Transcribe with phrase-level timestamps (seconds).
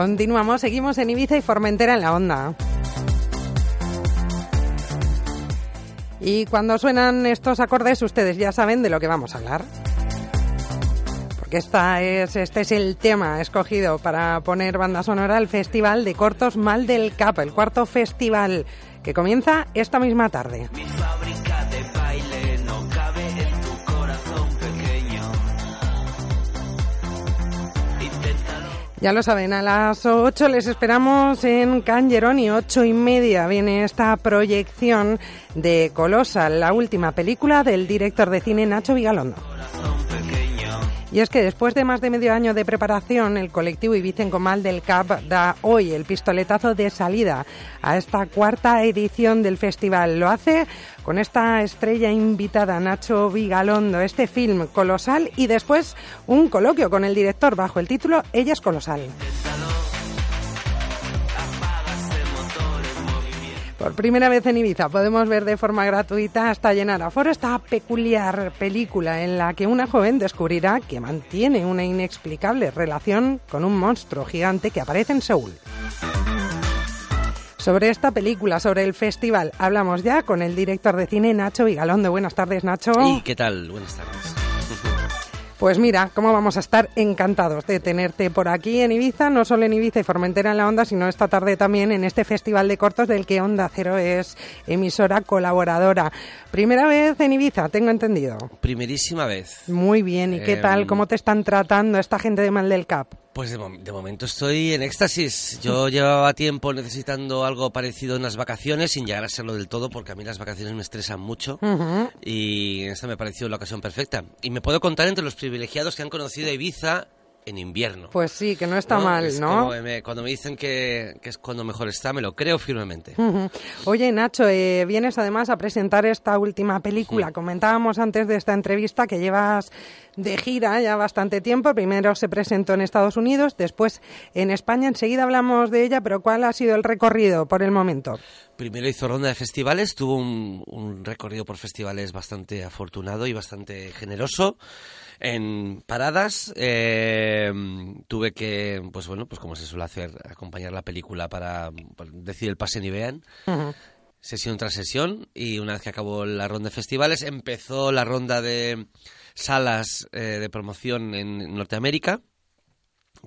[0.00, 2.54] Continuamos, seguimos en Ibiza y Formentera en la onda.
[6.22, 9.62] Y cuando suenan estos acordes, ustedes ya saben de lo que vamos a hablar.
[11.38, 16.14] Porque esta es, este es el tema escogido para poner banda sonora al Festival de
[16.14, 18.64] Cortos Mal del Cap, el cuarto festival
[19.02, 20.70] que comienza esta misma tarde.
[29.00, 33.82] Ya lo saben, a las 8 les esperamos en Can Geroni, 8 y media viene
[33.82, 35.18] esta proyección
[35.54, 39.36] de Colossal, la última película del director de cine Nacho Vigalondo.
[41.12, 44.62] Y es que después de más de medio año de preparación, el colectivo Ibicen Comal
[44.62, 47.46] del CAP da hoy el pistoletazo de salida
[47.82, 50.20] a esta cuarta edición del festival.
[50.20, 50.68] Lo hace
[51.02, 55.96] con esta estrella invitada, Nacho Vigalondo, este film colosal y después
[56.28, 59.00] un coloquio con el director bajo el título Ella es colosal.
[63.80, 68.52] Por primera vez en Ibiza podemos ver de forma gratuita hasta llenar aforo esta peculiar
[68.58, 74.26] película en la que una joven descubrirá que mantiene una inexplicable relación con un monstruo
[74.26, 75.52] gigante que aparece en Seúl.
[77.56, 82.10] Sobre esta película, sobre el festival, hablamos ya con el director de cine Nacho Vigalondo.
[82.10, 82.92] Buenas tardes, Nacho.
[83.00, 83.70] ¿Y qué tal?
[83.70, 84.39] Buenas tardes.
[85.60, 89.66] Pues mira, cómo vamos a estar encantados de tenerte por aquí en Ibiza, no solo
[89.66, 92.78] en Ibiza y Formentera en la Onda, sino esta tarde también en este Festival de
[92.78, 96.10] Cortos del que Onda Cero es emisora colaboradora.
[96.50, 98.38] Primera vez en Ibiza, tengo entendido.
[98.62, 99.68] Primerísima vez.
[99.68, 100.80] Muy bien, ¿y qué tal?
[100.80, 103.08] Em, ¿Cómo te están tratando esta gente de Mal del Cap?
[103.32, 105.60] Pues de, mom- de momento estoy en éxtasis.
[105.62, 109.88] Yo llevaba tiempo necesitando algo parecido en las vacaciones, sin llegar a serlo del todo,
[109.88, 111.58] porque a mí las vacaciones me estresan mucho.
[112.22, 114.24] Y esta me pareció la ocasión perfecta.
[114.42, 117.06] Y me puedo contar entre los privilegiados que han conocido a Ibiza
[117.50, 118.08] en invierno.
[118.10, 119.04] Pues sí, que no está ¿no?
[119.04, 119.48] mal, Es ¿no?
[119.48, 123.14] como me- cuando me dicen que, que es cuando mejor está, me lo creo firmemente.
[123.84, 127.32] Oye, Nacho, eh, vienes además a presentar esta última película.
[127.32, 129.70] Comentábamos antes de esta entrevista que llevas
[130.16, 131.74] de gira ya bastante tiempo.
[131.74, 134.00] Primero se presentó en Estados Unidos, después
[134.34, 134.88] en España.
[134.88, 138.18] Enseguida hablamos de ella, pero ¿cuál ha sido el recorrido por el momento?
[138.56, 143.90] Primero hizo ronda de festivales, tuvo un, un recorrido por festivales bastante afortunado y bastante
[143.92, 144.56] generoso.
[145.22, 147.52] En paradas eh,
[148.08, 152.48] tuve que, pues bueno, pues como se suele hacer, acompañar la película para, para decir
[152.48, 153.22] el pase ni vean.
[154.18, 158.40] Sesión tras sesión y una vez que acabó la ronda de festivales empezó la ronda
[158.40, 158.86] de
[159.34, 162.22] salas eh, de promoción en Norteamérica.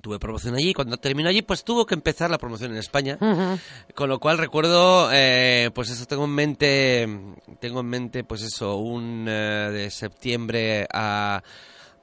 [0.02, 0.74] Tuve promoción allí.
[0.74, 3.18] Cuando terminó allí, pues tuvo que empezar la promoción en España.
[3.94, 7.08] Con lo cual recuerdo, eh, pues eso tengo en mente,
[7.60, 11.40] tengo en mente, pues eso, un eh, de septiembre a,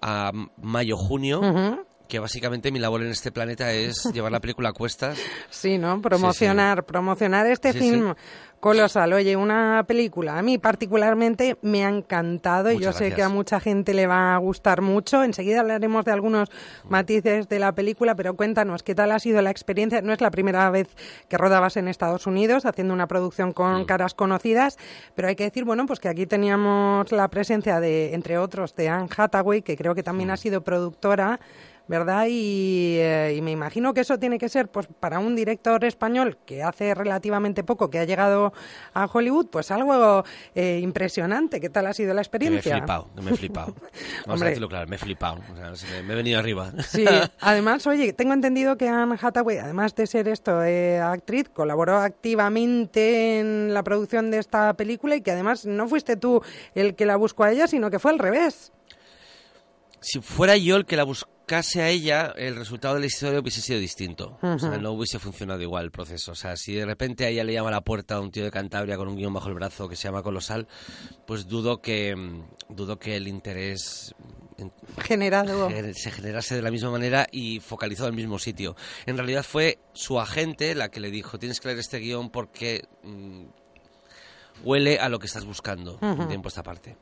[0.01, 0.31] a
[0.61, 1.85] mayo junio, Ujú.
[2.11, 5.17] Que básicamente mi labor en este planeta es llevar la película a cuestas.
[5.49, 6.01] Sí, ¿no?
[6.01, 8.13] Promocionar, promocionar este Sí, film
[8.59, 9.13] colosal.
[9.13, 10.37] Oye, una película.
[10.37, 14.35] A mí particularmente me ha encantado y yo sé que a mucha gente le va
[14.35, 15.23] a gustar mucho.
[15.23, 16.49] Enseguida hablaremos de algunos
[16.83, 20.01] matices de la película, pero cuéntanos, ¿qué tal ha sido la experiencia?
[20.01, 20.89] No es la primera vez
[21.29, 24.77] que rodabas en Estados Unidos haciendo una producción con caras conocidas,
[25.15, 28.89] pero hay que decir, bueno, pues que aquí teníamos la presencia de, entre otros, de
[28.89, 31.39] Anne Hathaway, que creo que también ha sido productora
[31.87, 32.25] ¿verdad?
[32.29, 36.37] Y, eh, y me imagino que eso tiene que ser, pues para un director español
[36.45, 38.53] que hace relativamente poco que ha llegado
[38.93, 40.23] a Hollywood, pues algo
[40.55, 41.59] eh, impresionante.
[41.59, 42.77] ¿Qué tal ha sido la Que me he experiencia?
[42.77, 43.73] flipado, que me he flipado.
[44.25, 44.47] Vamos Hombre.
[44.47, 45.39] a decirlo claro, me he flipado.
[45.51, 46.71] O sea, se me, he venido arriba.
[46.87, 47.05] Sí,
[47.41, 53.39] además, oye, tengo entendido que Anne Hathaway, además de ser esto, eh, actriz, colaboró activamente
[53.39, 56.41] en la producción de esta película y que además no fuiste tú
[56.75, 58.71] el que la buscó a ella, sino que fue al revés.
[59.99, 61.03] si fuera yo el que la
[61.41, 64.37] buscase a ella, el resultado de la historia hubiese sido distinto.
[64.41, 66.31] O sea, no hubiese funcionado igual el proceso.
[66.31, 68.45] O sea, si de repente a ella le llama a la puerta a un tío
[68.45, 70.67] de Cantabria con un guion bajo el brazo que se llama Colosal,
[71.27, 74.15] pues dudo que, mm, dudo que el interés
[74.99, 78.75] generado se generase de la misma manera y focalizado en el mismo sitio.
[79.05, 82.83] En realidad fue su agente la que le dijo, tienes que leer este guion porque
[83.03, 83.45] mm,
[84.63, 86.97] huele a lo que estás buscando en tiempo esta parte.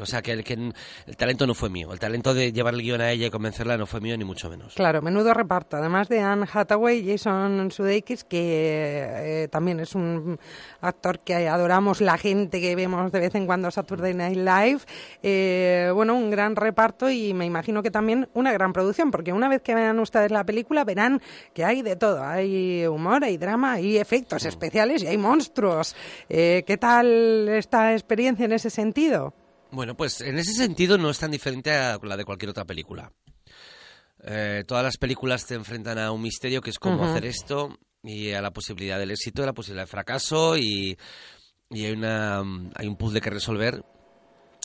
[0.00, 1.92] o sea, que, el, que el talento no fue mío.
[1.92, 4.50] El talento de llevar el guion a ella y convencerla no fue mío, ni mucho
[4.50, 4.74] menos.
[4.74, 5.76] Claro, menudo reparto.
[5.76, 10.38] Además de Anne Hathaway, Jason Sudeikis, que eh, también es un
[10.80, 14.80] actor que adoramos la gente que vemos de vez en cuando Saturday Night Live.
[15.22, 19.48] Eh, bueno, un gran reparto y me imagino que también una gran producción, porque una
[19.48, 21.20] vez que vean ustedes la película verán
[21.54, 22.22] que hay de todo.
[22.22, 25.94] Hay humor, hay drama, hay efectos especiales y hay monstruos.
[26.28, 26.89] Eh, ¿Qué tal?
[26.98, 29.34] Esta experiencia en ese sentido?
[29.70, 33.12] Bueno, pues en ese sentido no es tan diferente a la de cualquier otra película.
[34.22, 38.32] Eh, todas las películas te enfrentan a un misterio que es cómo hacer esto y
[38.32, 40.98] a la posibilidad del éxito, a la posibilidad del fracaso y,
[41.70, 42.40] hay, una,
[42.74, 43.84] hay un puzzle que resolver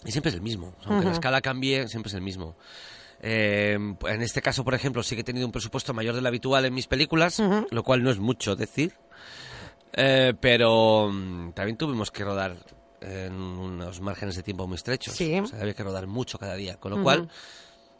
[0.03, 0.75] y siempre es el mismo.
[0.85, 2.57] Aunque la escala cambie, siempre es el mismo.
[3.21, 6.65] Eh, en este caso, por ejemplo, sí que he tenido un presupuesto mayor del habitual
[6.65, 8.93] en mis películas, lo cual no es mucho decir.
[9.95, 12.55] Eh, pero mm, también tuvimos que rodar
[13.01, 15.13] en unos márgenes de tiempo muy estrechos.
[15.13, 15.39] Sí.
[15.39, 16.77] O sea, había que rodar mucho cada día.
[16.77, 17.29] Con lo cual,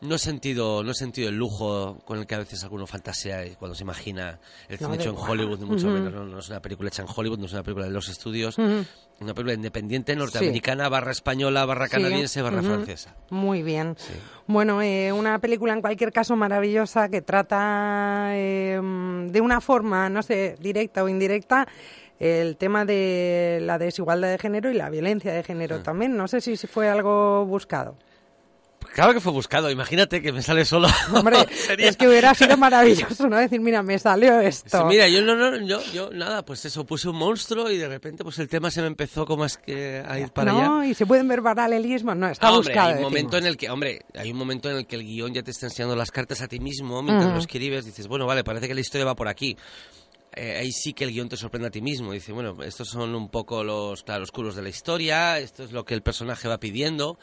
[0.06, 3.44] no he, sentido, no he sentido el lujo con el que a veces alguno fantasea
[3.58, 6.14] cuando se imagina el cine hecho en Hollywood, ni mucho menos.
[6.14, 6.40] ¿no?
[6.40, 8.58] es una película hecha en Hollywood, no es una película de los estudios.
[8.58, 13.16] Una película independiente, norteamericana, barra española, barra canadiense, barra francesa.
[13.30, 13.96] Muy bien.
[14.46, 18.80] Bueno, eh, una película en cualquier caso maravillosa que trata eh,
[19.30, 21.66] de una forma, no sé, directa o indirecta,
[22.20, 25.84] el tema de la desigualdad de género y la violencia de género mm.
[25.84, 26.18] también.
[26.18, 27.98] No sé si fue algo buscado.
[28.96, 30.88] Claro que fue buscado, imagínate que me sale solo.
[31.14, 31.40] Hombre,
[31.78, 33.36] es que hubiera sido maravilloso, ¿no?
[33.36, 34.86] Decir, mira, me salió esto.
[34.86, 38.24] mira, yo no, no, yo, yo, nada, pues eso, puse un monstruo y de repente
[38.24, 40.68] pues el tema se me empezó como es que a ir para allá.
[40.70, 42.92] No, y se pueden ver paralelismos, no, está buscado.
[42.92, 45.34] Hay un momento en el que, hombre, hay un momento en el que el guion
[45.34, 48.46] ya te está enseñando las cartas a ti mismo, mientras lo escribes, dices, bueno, vale,
[48.46, 49.58] parece que la historia va por aquí.
[50.38, 52.14] Eh, ahí sí que el guion te sorprende a ti mismo.
[52.14, 55.96] Dice, bueno, estos son un poco los claroscuros de la historia, esto es lo que
[55.96, 57.20] el personaje va pidiendo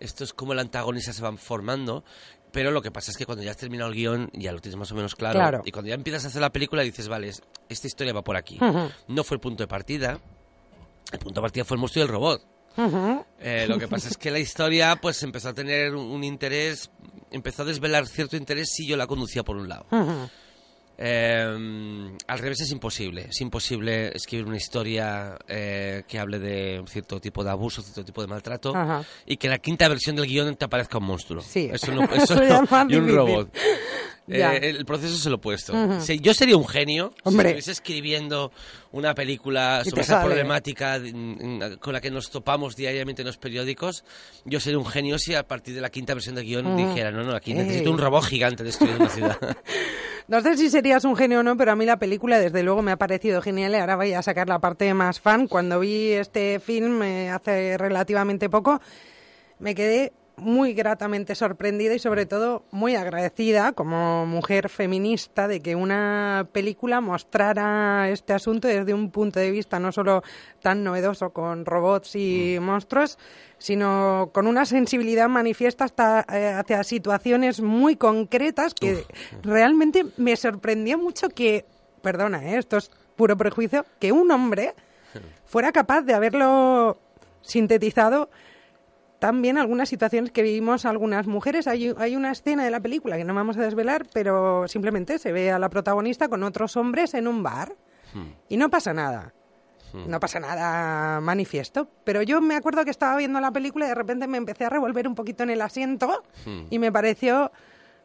[0.00, 2.04] esto es como el antagonista se van formando,
[2.52, 4.78] pero lo que pasa es que cuando ya has terminado el guion ya lo tienes
[4.78, 7.30] más o menos claro, y cuando ya empiezas a hacer la película dices, vale,
[7.68, 8.58] esta historia va por aquí.
[9.08, 10.20] No fue el punto de partida,
[11.12, 12.42] el punto de partida fue el monstruo del robot.
[13.40, 16.90] Eh, lo que pasa es que la historia pues empezó a tener un, interés,
[17.30, 19.86] empezó a desvelar cierto interés si yo la conducía por un lado.
[20.98, 23.26] Eh, al revés es imposible.
[23.28, 28.22] Es imposible escribir una historia eh, que hable de cierto tipo de abuso, cierto tipo
[28.22, 28.72] de maltrato
[29.26, 31.42] y que la quinta versión del guion te aparezca un monstruo.
[31.42, 31.68] Sí.
[31.72, 32.08] Eso no,
[32.88, 33.54] y un robot.
[34.28, 35.72] Eh, el proceso es lo opuesto.
[36.20, 38.50] yo sería un genio si estuviese escribiendo
[38.90, 41.00] una película sobre esa problemática
[41.78, 44.04] con la que nos topamos diariamente en los periódicos.
[44.44, 47.22] Yo sería un genio si a partir de la quinta versión del guion dijera, no,
[47.22, 49.38] no, aquí necesito un robot gigante destruyendo una ciudad.
[50.28, 52.82] No sé si serías un genio o no, pero a mí la película desde luego
[52.82, 55.46] me ha parecido genial y ahora voy a sacar la parte más fan.
[55.46, 58.80] Cuando vi este film eh, hace relativamente poco,
[59.60, 65.74] me quedé muy gratamente sorprendida y sobre todo muy agradecida como mujer feminista de que
[65.74, 70.22] una película mostrara este asunto desde un punto de vista no solo
[70.60, 72.62] tan novedoso con robots y mm.
[72.62, 73.18] monstruos,
[73.58, 79.04] sino con una sensibilidad manifiesta hasta eh, hacia situaciones muy concretas que
[79.42, 81.64] realmente me sorprendió mucho que,
[82.02, 84.74] perdona, eh, esto es puro prejuicio, que un hombre
[85.46, 86.98] fuera capaz de haberlo
[87.40, 88.28] sintetizado
[89.26, 91.66] también algunas situaciones que vivimos algunas mujeres.
[91.66, 95.32] Hay, hay una escena de la película que no vamos a desvelar, pero simplemente se
[95.32, 97.74] ve a la protagonista con otros hombres en un bar
[98.14, 98.26] hmm.
[98.50, 99.34] y no pasa nada.
[99.92, 100.08] Hmm.
[100.08, 101.88] No pasa nada manifiesto.
[102.04, 104.70] Pero yo me acuerdo que estaba viendo la película y de repente me empecé a
[104.70, 106.66] revolver un poquito en el asiento hmm.
[106.70, 107.50] y me pareció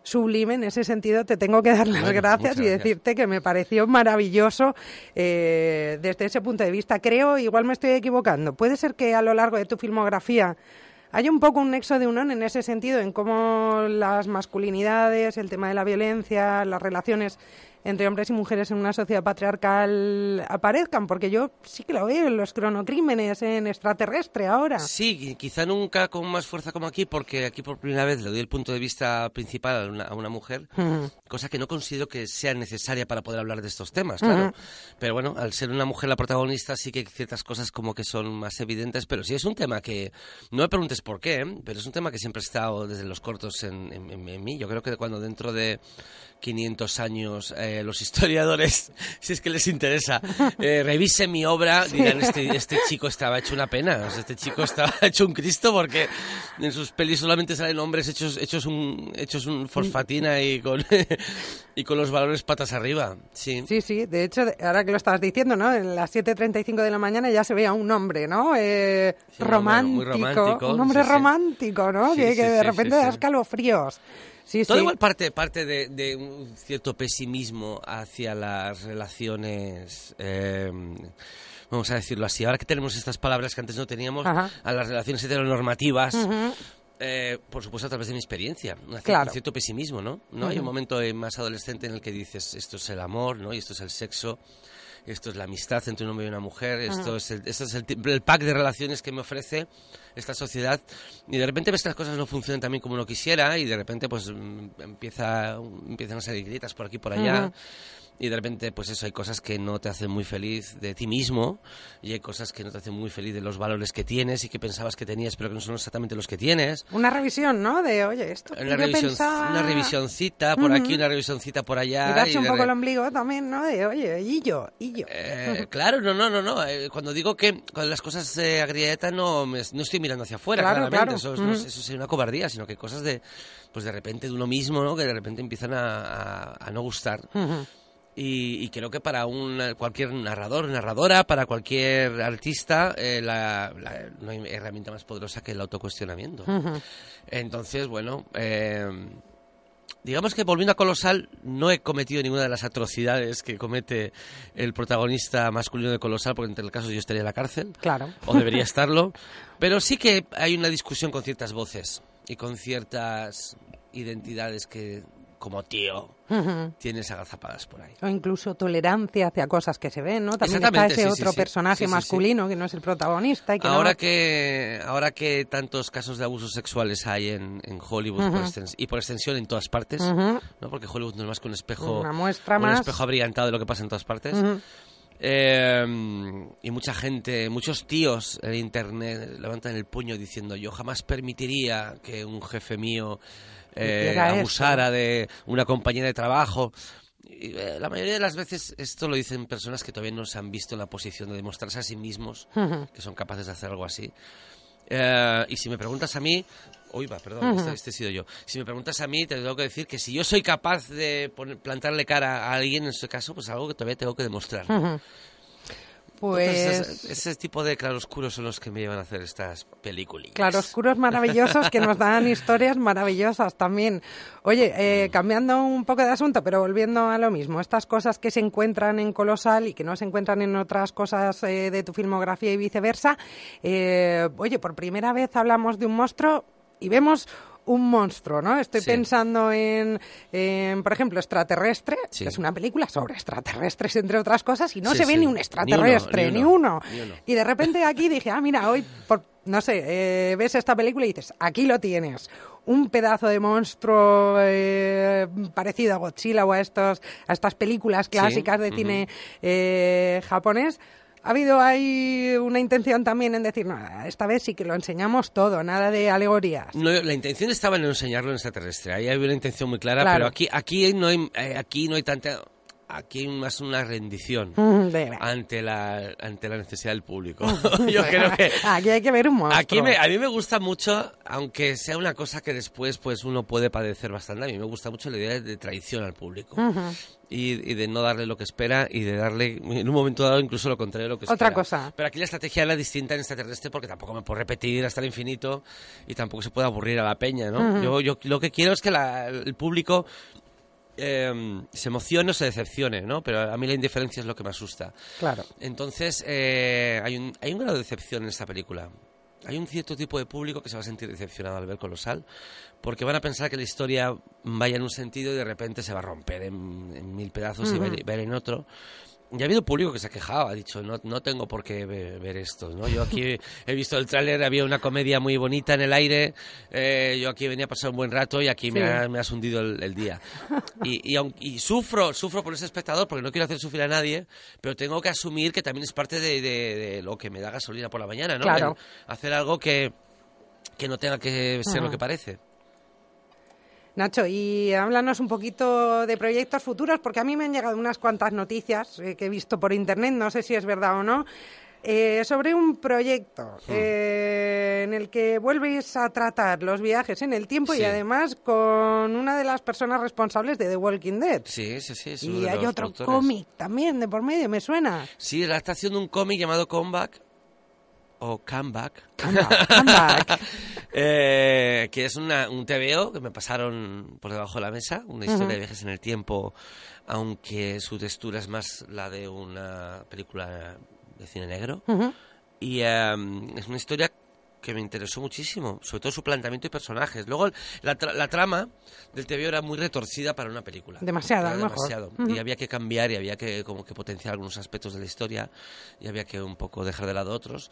[0.01, 1.23] sublime en ese sentido.
[1.23, 4.73] Te tengo que dar las gracias y decirte que me pareció maravilloso
[5.13, 6.97] eh, desde ese punto de vista.
[6.97, 10.57] Creo, igual me estoy equivocando, puede ser que a lo largo de tu filmografía
[11.11, 15.49] hay un poco un nexo de unión en ese sentido, en cómo las masculinidades, el
[15.49, 17.37] tema de la violencia, las relaciones
[17.83, 22.27] entre hombres y mujeres en una sociedad patriarcal aparezcan, porque yo sí que lo veo
[22.27, 24.79] en los cronocrímenes, en extraterrestre ahora.
[24.79, 28.39] Sí, quizá nunca con más fuerza como aquí, porque aquí por primera vez le doy
[28.39, 30.67] el punto de vista principal a una, a una mujer,
[31.27, 34.53] cosa que no considero que sea necesaria para poder hablar de estos temas, claro.
[34.99, 38.03] Pero bueno, al ser una mujer la protagonista sí que hay ciertas cosas como que
[38.03, 40.11] son más evidentes, pero sí es un tema que,
[40.51, 41.55] no me preguntes por qué, ¿eh?
[41.63, 44.57] pero es un tema que siempre ha estado desde los cortos en- en mí.
[44.57, 45.79] Yo creo que cuando dentro de
[46.41, 50.21] 500 años eh, los historiadores, si es que les interesa,
[50.59, 54.35] eh, revisen mi obra, dirán, este, este chico estaba hecho una pena, o sea, este
[54.35, 56.07] chico estaba hecho un Cristo porque
[56.59, 60.83] en sus pelis solamente salen hombres hechos, hechos, un, hechos un fosfatina y con,
[61.75, 63.15] y con los valores patas arriba.
[63.31, 63.63] Sí.
[63.67, 65.73] Sí, sí, de hecho, ahora que lo estabas diciendo, ¿no?
[65.73, 68.55] En las 7.35 de la mañana ya se veía un hombre, ¿no?
[68.57, 72.15] Eh, Sí, un hombre romántico, romántico, un hombre sí, romántico, ¿no?
[72.15, 73.99] Que, que de repente da escalofríos.
[74.45, 74.81] Sí, Todo sí.
[74.81, 80.71] igual parte, parte de, de un cierto pesimismo hacia las relaciones, eh,
[81.69, 84.49] vamos a decirlo así, ahora que tenemos estas palabras que antes no teníamos, Ajá.
[84.63, 86.53] a las relaciones heteronormativas, Ujú.
[86.99, 89.31] eh, por supuesto a través de mi experiencia, un Claro.
[89.31, 90.19] cierto pesimismo, ¿no?
[90.31, 90.47] ¿No?
[90.47, 93.53] Hay un momento eh, más adolescente en el que dices, esto es el amor, ¿no?
[93.53, 94.37] Y esto es el sexo,
[95.05, 97.73] esto es la amistad entre un hombre y una mujer, esto es, el, esto es
[97.73, 99.67] el, el pack de relaciones que me ofrece
[100.15, 100.79] esta sociedad.
[101.27, 103.65] Y de repente ves que las cosas no funcionan tan bien como uno quisiera y
[103.65, 107.51] de repente pues mm, empieza, empiezan a salir grietas por aquí y por allá.
[108.23, 111.07] Y de repente, pues eso, hay cosas que no te hacen muy feliz de ti
[111.07, 111.59] mismo
[112.03, 114.49] y hay cosas que no te hacen muy feliz de los valores que tienes y
[114.49, 116.85] que pensabas que tenías, pero que no son exactamente los que tienes.
[116.91, 117.81] Una revisión, ¿no?
[117.81, 119.49] De, oye, esto que Una, yo revisión, pensaba...
[119.49, 122.27] una revisioncita por aquí, una revisioncita por allá.
[122.27, 123.63] Y un de poco el ombligo también, ¿no?
[123.65, 125.05] De, oye, y yo, y yo.
[125.09, 126.63] Eh, claro, no, no, no, no.
[126.63, 130.35] Eh, cuando digo que cuando las cosas se agrietan no, me- no estoy mirando hacia
[130.35, 131.05] afuera, Claro, claramente.
[131.05, 131.17] claro.
[131.17, 133.19] Eso, es- no eso sería una cobardía, sino que cosas de,
[133.73, 134.95] pues de repente de uno mismo, ¿no?
[134.95, 137.19] Que de repente empiezan a, a- a no gustar.
[137.33, 137.65] Ujú.
[138.15, 144.09] Y, y creo que para un, cualquier narrador, narradora, para cualquier artista, eh, la- la-
[144.19, 146.43] no hay herramienta más poderosa que el autocuestionamiento.
[147.27, 148.85] Entonces, bueno, eh,
[150.03, 154.11] digamos que volviendo a Colosal, no he cometido ninguna de las atrocidades que comete
[154.55, 158.09] el protagonista masculino de Colosal, porque en el caso yo estaría en la cárcel, Claro.
[158.25, 159.13] o debería estarlo,
[159.59, 163.55] pero sí que hay una discusión con ciertas voces y con ciertas
[163.93, 165.03] identidades que,
[165.39, 166.09] como tío,
[166.79, 167.93] Tienes agazapadas por ahí.
[168.01, 170.37] O incluso tolerancia hacia cosas que se ven, ¿no?
[170.37, 171.35] También está ese sí, otro sí.
[171.37, 175.45] personaje Sí, masculino que no es el protagonista y que no- Ahora que, ahora que
[175.45, 178.37] tantos casos de abusos sexuales hay en, en Hollywood Ujú.
[178.37, 180.01] extens- y por extensión en todas partes.
[180.01, 180.39] ¿no?
[180.69, 182.79] porque Hollywood no es más que un espejo, Una muestra un más.
[182.79, 183.03] espejo
[183.45, 184.35] de lo que pasa en todas partes.
[185.23, 185.85] Eh,
[186.63, 192.25] y mucha gente, muchos tíos en internet levantan el puño diciendo yo jamás permitiría que
[192.25, 193.19] un jefe mío
[193.75, 196.73] eh, abusara de una compañera de trabajo.
[197.23, 200.39] Y, eh, la mayoría de las veces esto lo dicen personas que todavía no se
[200.39, 202.47] han visto en la posición de demostrarse a sí mismos
[202.91, 204.11] que son capaces de hacer algo así.
[204.93, 206.43] Eh, y si me preguntas a mí,
[206.93, 208.25] uy, va, perdón, este, este he sido yo.
[208.45, 211.31] Si me preguntas a mí, te tengo que decir que si yo soy capaz de
[211.35, 214.65] poner- plantarle cara a alguien en este caso, pues algo que todavía tengo que demostrar.
[216.19, 220.29] Pues ese, ese tipo de claroscuros son los que me llevan a hacer estas películas.
[220.35, 224.03] claroscuros maravillosos que nos dan historias maravillosas también.
[224.43, 228.29] Oye, eh, cambiando un poco de asunto, pero volviendo a lo mismo, estas cosas que
[228.29, 231.91] se encuentran en Colosal y que no se encuentran en otras cosas eh, de tu
[231.91, 233.17] filmografía y viceversa.
[233.63, 236.45] eh, oye, por primera vez hablamos de un monstruo
[236.81, 237.27] y vemos
[237.63, 238.59] un monstruo, ¿no?
[238.59, 238.87] Estoy Sí.
[238.89, 239.99] pensando en,
[240.31, 242.23] en, por ejemplo, Extraterrestre, Sí.
[242.25, 245.19] que es una película sobre extraterrestres, entre otras cosas, y no Sí, se ve ni
[245.19, 246.81] un Ni uno, extraterrestre, ni uno, uno.
[246.91, 247.13] ni uno.
[247.25, 251.05] Y de repente aquí dije, ah, mira, hoy, por, no sé, eh, ves esta película
[251.05, 252.29] y dices, aquí lo tienes.
[252.65, 258.59] Un pedazo de monstruo eh, parecido a Godzilla o a, estos, a estas películas clásicas
[258.59, 259.07] de cine
[259.41, 260.79] eh, japonés.
[261.23, 265.31] Ha habido ahí una intención también en decir, no, esta vez sí que lo enseñamos
[265.33, 266.73] todo, nada de alegorías.
[266.73, 268.93] No, la intención estaba en enseñarlo en extraterrestre.
[268.93, 270.15] Ahí había una intención muy clara, Claro.
[270.17, 272.41] pero aquí, aquí no hay, eh, aquí no hay tanta,
[272.93, 274.53] aquí hay más una rendición
[275.19, 277.45] ante la, ante la necesidad del público.
[277.87, 279.59] Yo creo que Aquí hay que ver un monstruo.
[279.59, 283.43] Aquí me- a mí me gusta mucho, aunque sea una cosa que después pues uno
[283.43, 286.55] puede padecer bastante, a mí me gusta mucho la idea de, traición al público.
[287.33, 290.41] Y, y de no darle lo que espera y de darle en un momento dado
[290.41, 291.53] incluso lo contrario de lo que Otra espera.
[291.53, 291.93] cosa.
[291.95, 295.05] Pero aquí la estrategia era distinta en extraterrestre porque tampoco me puedo repetir hasta el
[295.07, 295.63] infinito
[296.07, 297.81] y tampoco se puede aburrir a la peña, ¿no?
[297.81, 300.05] Yo, yo lo que quiero es que la- el público
[301.03, 303.23] eh, se emocione o se decepcione, ¿no?
[303.23, 304.93] Pero a mí la indiferencia es lo que me asusta.
[305.19, 305.43] Claro.
[305.59, 308.89] Entonces, eh, hay, un, hay un grado de decepción en esta película.
[309.45, 312.23] hay un cierto tipo de público que se va a sentir decepcionado al ver Colosal,
[312.81, 315.91] porque van a pensar que la historia vaya en un sentido y de repente se
[315.91, 318.67] va a romper en, mil pedazos y va a ir en otro.
[319.31, 321.85] Ya ha habido público que se ha quejado, ha dicho, no, no tengo por qué
[321.85, 322.87] ver, esto, ¿no?
[322.89, 326.33] Yo aquí he visto el tráiler, había una comedia muy bonita en el aire,
[326.69, 329.31] eh, yo aquí venía a pasar un buen rato y aquí me, ha, me, has
[329.31, 330.19] hundido el, día.
[330.83, 334.25] Y, y, sufro, sufro por ese espectador porque no quiero hacer sufrir a nadie,
[334.59, 338.01] pero tengo que asumir que también es parte de, lo que me da gasolina por
[338.01, 338.43] la mañana, ¿no?
[338.43, 338.75] Claro.
[339.07, 339.93] hacer algo que,
[340.77, 342.39] que no tenga que ser lo que parece.
[343.95, 347.97] Nacho, y háblanos un poquito de proyectos futuros, porque a mí me han llegado unas
[347.97, 351.25] cuantas noticias eh, que he visto por internet, no sé si es verdad o no,
[351.83, 353.71] eh, sobre un proyecto hmm.
[353.71, 359.15] eh, en el que vuelves a tratar los viajes en el tiempo y además con
[359.15, 361.41] una de las personas responsables de The Walking Dead.
[361.45, 362.29] Sí, sí, sí.
[362.29, 365.05] y hay otro cómic también de por medio, me suena.
[365.17, 367.19] Sí, la está haciendo un cómic llamado Comeback
[368.21, 369.03] o Comeback.
[369.21, 370.39] Comeback.
[370.93, 375.25] eh, que es una, un TVO que me pasaron por debajo de la mesa, una
[375.25, 376.53] historia de viajes en el tiempo,
[377.07, 380.77] aunque su textura es más la de una película
[381.17, 381.83] de cine negro.
[382.59, 384.11] Y em, es una historia
[384.61, 387.27] que me interesó muchísimo, sobre todo su planteamiento y personajes.
[387.27, 387.49] Luego,
[387.81, 388.69] la, la trama
[389.13, 390.99] del TV era muy retorcida para una película.
[391.01, 392.11] Demasiado, demasiado.
[392.27, 395.49] Y había que cambiar y había que como que potenciar algunos aspectos de la historia
[395.99, 397.71] y había que un poco dejar de lado otros.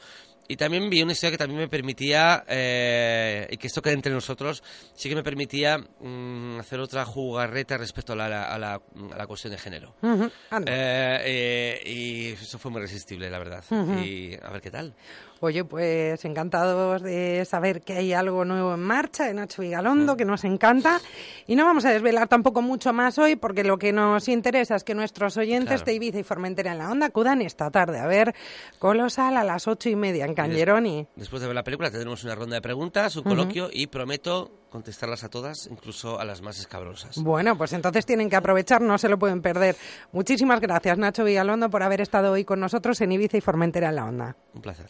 [0.52, 4.12] Y también vi una historia que también me permitía, eh, y que esto queda entre
[4.12, 4.64] nosotros,
[4.96, 9.28] sí que me permitía mm, hacer otra jugarreta respecto a la, a la, a la
[9.28, 9.94] cuestión de género.
[10.02, 13.64] Eh, eh, y eso fue muy resistible, la verdad.
[14.04, 14.96] Y a ver qué tal.
[15.42, 20.26] Oye, pues encantados de saber que hay algo nuevo en marcha de Nacho Vigalondo, que
[20.26, 21.00] nos encanta.
[21.48, 24.84] Y no vamos a desvelar tampoco mucho más hoy, porque lo que nos interesa es
[24.84, 28.36] que nuestros oyentes de Ibiza y Formentera en la Onda acudan esta tarde a ver
[28.80, 30.34] Colosal a las ocho y media en
[31.16, 35.24] Después de ver la película tendremos una ronda de preguntas, un coloquio y prometo contestarlas
[35.24, 37.18] a todas, incluso a las más escabrosas.
[37.18, 39.76] Bueno, pues entonces tienen que aprovechar, no se lo pueden perder.
[40.12, 43.96] Muchísimas gracias, Nacho Vigalondo, por haber estado hoy con nosotros en Ibiza y Formentera en
[43.96, 44.36] la Onda.
[44.54, 44.90] Un placer.